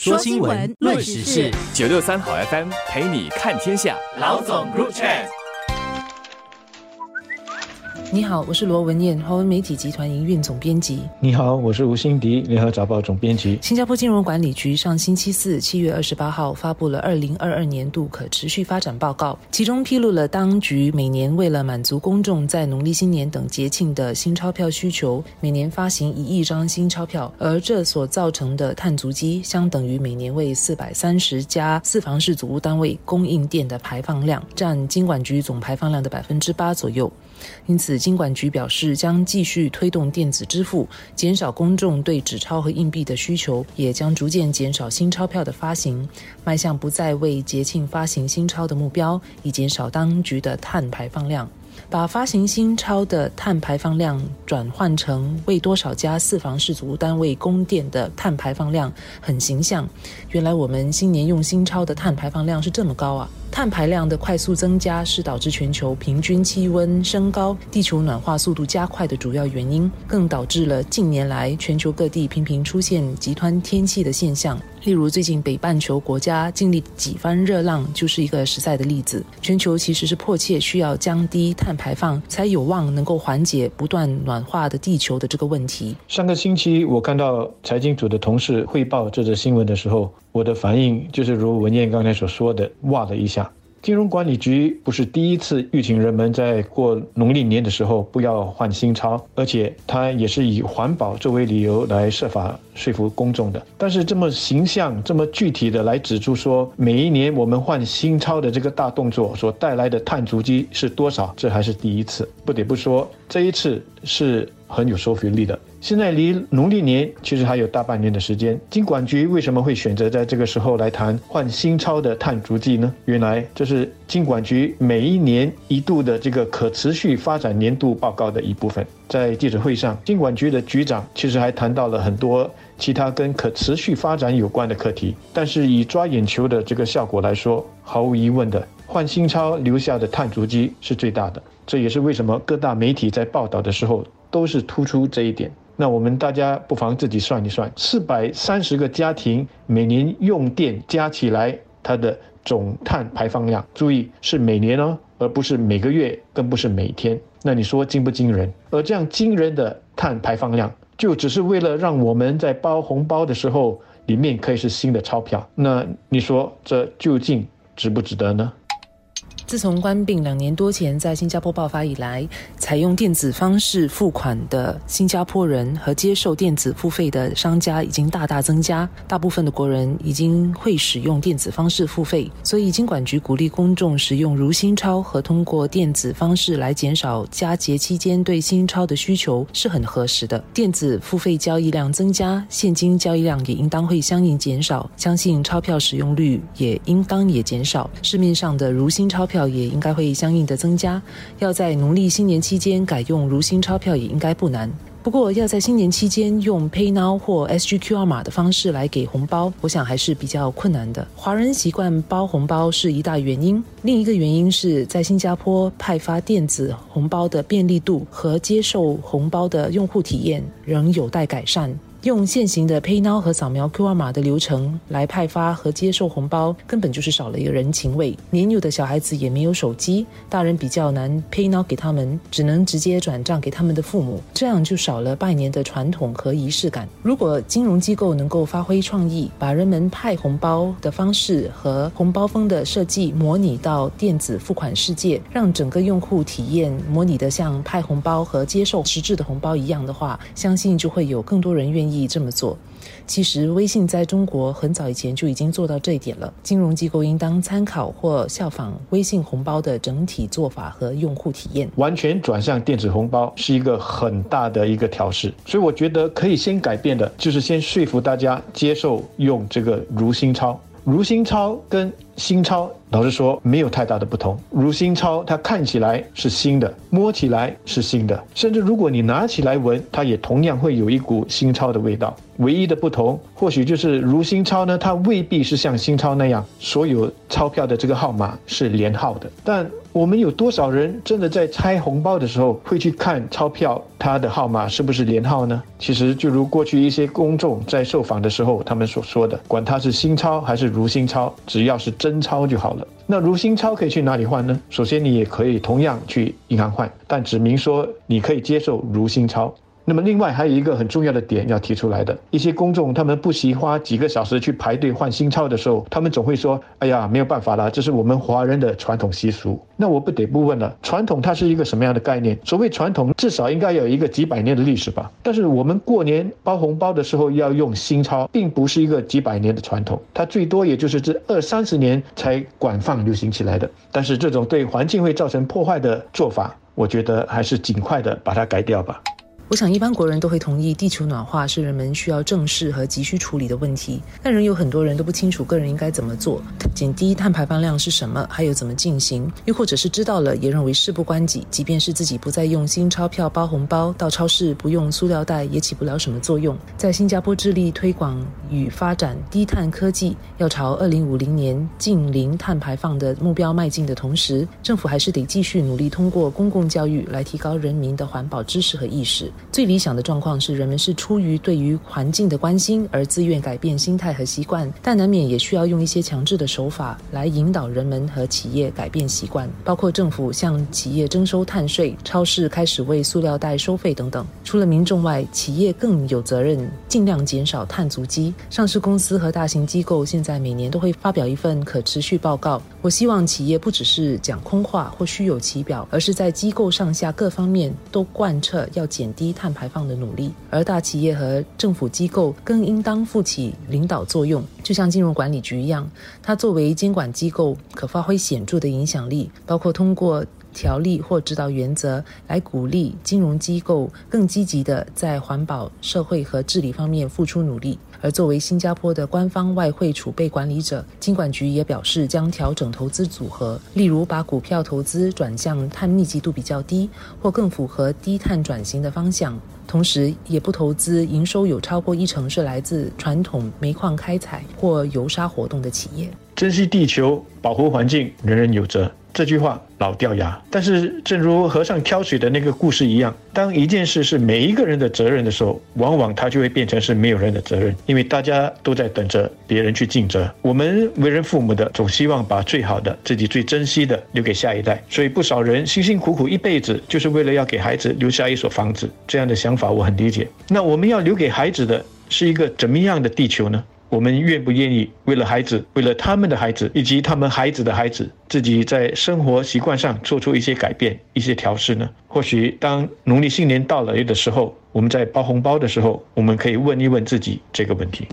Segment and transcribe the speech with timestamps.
[0.00, 3.96] 说新闻，论时事，九六三好 FM 陪你看天下。
[4.20, 5.04] 老总入场。
[8.10, 11.00] 你好，我是罗文燕，华文媒体集团营运总编辑。
[11.20, 13.58] 你好，我是吴欣迪，联合早报总编辑。
[13.60, 37.12] 新加坡金融管理局上星期四七月二十八号发布了二零二二年度可持续发展报告，其中披露了当局每年为了满足公众在农历新年等节庆的新钞票需求，每年发行一亿张新钞票，而这所造成的碳足迹相等于每年为四百三十家四房式组屋单位供应电的排放量，占金管局总排放量的百分之八左右。
[37.66, 46.08] 因此，金管局表示将继续推动电子支付，减少公众对纸钞和硬币的需求，也将逐渐减少新钞票的发行，
[46.44, 51.48] 迈向不再为节庆发行新钞的目标，以减少当局的碳排放量。
[51.88, 59.88] 把发行新钞的碳排放量转换成为多少家四房式组屋单位供电的碳排放量，很形象。
[60.30, 63.30] 原来我们新年用新钞的碳排放量是这么高啊！
[63.58, 74.56] 碳排量的快速增加是导致全球平均气温升高、地球暖化速度加快的主要原因，更导致了近年来全球各地频频出现极端天气的现象。
[74.84, 79.24] 例如，最近北半球国家经历几番热浪，就是一个实在的例子。
[79.42, 85.96] 全球其实是迫切需要降低碳排放，才有望能够缓解不断暖化的地球的这个问题。
[86.06, 93.50] 上个星期，我看到财经组的同事汇报这则新闻的时候，我的反应就是如文燕刚才所说的，哇的一下。
[93.82, 103.60] 金融管理局不是第一次预请人们在过农历年的时候不要换新钞，而且他也是以环保作为理由来设法说服公众的。
[103.76, 112.28] 但是这么形象、这么具体的来指出说，每一年我们换新钞的这个大动作所带来的碳足迹是多少，这还是第一次。
[112.44, 114.48] 不得不说，这一次是。
[114.70, 115.58] 很有说服力的。
[115.80, 122.92] 现在离农历年其实还有大半年的时间，金管局为什么会选择在这个时候来谈换新钞的碳足迹呢？
[123.04, 128.84] 原来这是金管局每一年一度的这个可持续发展年度报告的一部分。
[129.08, 141.40] 在记者会上，金管局的局长其实还谈到了很多其他跟可持续发展有关的课题，但是以抓眼球的这个效果来说，毫无疑问的换新钞留下的碳足迹是最大的。
[141.64, 144.04] 这也是为什么各大媒体在报道的时候。
[144.30, 145.50] 都是突出这一点。
[145.80, 157.16] 那我们大家不妨自己算一算，四百三十个家庭每年用电加起来，它的总碳排放量，注意是每年哦，而不是每个月，更不是每天。
[157.44, 158.52] 那你说惊不惊人？
[158.70, 165.48] 而这样惊人的碳排放量，就只是为了让我们在包红包的时候，里面可以是新的钞票。
[165.54, 167.46] 那你说这究竟
[167.76, 168.52] 值不值得呢？
[169.48, 172.28] 自从关病两年多前在新加坡爆发以来，
[172.58, 178.86] 采用电子方式付款的新加坡人和接受电子付费的商家已经大大增加。
[179.06, 190.38] 大部分的国人已经会使用电子方式付费，所以金管局鼓励公众使用如新钞和通过电子方式来减少佳节期间对新钞的需求是很合适的。
[190.52, 197.88] 电子付费交易量增加，现金交易量也应当会相应减少，相信钞票使用率也应当也减少。
[198.02, 199.37] 市面上的如新钞票。
[199.38, 201.00] 票也应该会相应的增加。
[201.38, 204.68] 要在农历新年期间改用如新钞票也应该不难。
[205.00, 211.06] 不过要在新年期间用 PayNow 或 SGQR 码的方式来给红包，我想还是比较困难的。
[211.14, 221.72] 华人习惯包红包是一大原因，另一个原因是在新加坡派发电子红包的便利度和接受红包的用户体验仍有待改善。
[222.04, 228.16] 用现行的 PayNow 和扫描 QR 码的流程来派发和接受红包，根本就是少了一个人情味。
[228.30, 236.88] 年幼的小孩子也没有手机，大人比较难 PayNow 给他们，只能直接转账给他们的父母，这样就少了拜年的传统和仪式感。
[237.02, 251.87] 如果金融机构能够发挥创意，把人们派红包的方式和红包封的设计模拟到电子付款世界，让整个用户体验模拟的像派红包和接受实质的红包一样的话，相信就会有更多人愿意。
[251.90, 252.56] 意这么做，
[253.06, 256.32] 其实微信在中国很早以前就已经做到这一点了。
[256.42, 261.68] 金融机构应当参考或效仿微信红包的整体做法和用户体验。
[261.76, 270.58] 完全转向电子红包是一个很大的一个调试，所以我觉得可以先改变的，就是先说服大家接受用这个如新钞。
[270.84, 274.38] 如新钞跟新钞，老实说没有太大的不同。
[274.50, 282.16] 如新钞它看起来是新的，摸起来是新的，甚至如果你拿起来闻，它也同样会有一股新钞的味道。
[282.38, 289.28] 唯一的不同，或许就是如新钞呢，它未必是像新钞那样，所有钞票的这个号码是连号的。
[289.42, 295.60] 但我们有多少人真的在拆红包的时候会去看钞票它的号码是不是连号呢？
[295.80, 302.77] 其实就如过去一些公众在受访的时候他们所说的，管它是新钞还是如新钞，只要是真钞就好了。
[303.06, 304.60] 那如新钞可以去哪里换呢？
[304.70, 309.54] 首先你也可以同样去银行换，但指明说你可以接受如新钞。
[309.88, 322.38] 那么，另外还有一个很重要的点要提出来的，一些公众他们不惜花几个小时去排队换新钞的时候，他们总会说：“哎呀，没有办法了，这是我们华人的传统习俗。”那我不得不问了，传统它是一个什么样的概念？
[322.44, 325.10] 所谓传统，至少应该有一个几百年的历史吧。
[325.22, 333.70] 但是我们过年包红包的时候要用新钞，并不是一个几百年的传统，它最多也就是这二三十年才广泛流行起来的。
[333.90, 339.00] 但是这种对环境会造成破坏的做法，我觉得还是尽快的把它改掉吧。
[339.50, 344.02] 我想，一般国人都会同意，地球暖化是人们需要正视和急需处理的问题。
[344.22, 346.42] 但仍有很多人都不清楚个人应该怎么做，
[346.74, 349.26] 减低碳排放量是什么，还有怎么进行。
[349.46, 351.46] 又或者是知道了，也认为事不关己。
[351.50, 356.54] 即便是自己不再用新钞票包红包，到超市不用塑料袋，也起不了什么作用。
[356.76, 369.32] 在新加坡致力推广与发展低碳科技，要朝二零五零年近零碳排放的目标迈进的同时，政府还是得继续努力，通过公共教育来提高人民的环保知识和意识。
[369.50, 384.26] 最理想的状况是，人们是出于对于环境的关心而自愿改变心态和习惯，但难免也需要用一些强制的手法来引导人们和企业改变习惯，包括政府向企业征收碳税、超市开始为塑料袋收费等等。
[384.44, 388.32] 除了民众外，企业更有责任尽量减少碳足迹。
[388.50, 392.60] 上市公司和大型机构现在每年都会发表一份可持续报告。
[392.80, 400.32] 我希望企业不只是讲空话或虚有其表，而是在机构上下各方面都贯彻要减低碳排放的努力。
[400.50, 405.88] 而大企业和政府机构更应当负起领导作用，就像金融管理局一样，
[406.22, 410.24] 它作为监管机构，可发挥显著的影响力，包括通过
[410.58, 417.78] 条例或指导原则来鼓励金融机构更积极的在环保、社会和治理方面付出努力。
[418.00, 426.88] 而作为新加坡的官方外汇储备管理者，金管局也表示将调整投资组合，例如把股票投资转向碳密集度比较低
[427.22, 436.08] 或更符合低碳转型的方向，同时也不投资营收有超过一成是来自传统煤矿开采或油砂活动的企业。
[436.38, 438.88] 珍惜地球，保护环境，人人有责。
[439.12, 450.32] 这句话老掉牙，但是正如和尚挑水的那个故事一样，当一件事是每一个人的责任的时候，往往它就会变成是没有人的责任，因为大家都在等着别人去尽责。
[450.40, 458.88] 我们为人父母的，总希望把最好的、自己最珍惜的留给下一代，所以不少人辛辛苦苦一辈子，就是为了要给孩子留下一所房子。
[459.08, 460.28] 这样的想法我很理解。
[460.46, 463.64] 那我们要留给孩子的是一个怎么样的地球呢？
[463.88, 471.88] 我们愿不愿意为了孩子，为了他们的孩子以及他们孩子的孩子，自己在生活习惯上做出一些改变、一些调试呢？
[472.06, 478.06] 或许当农历新年到来的时候，我们在包红包的时候，我们可以问一问自己这个问题。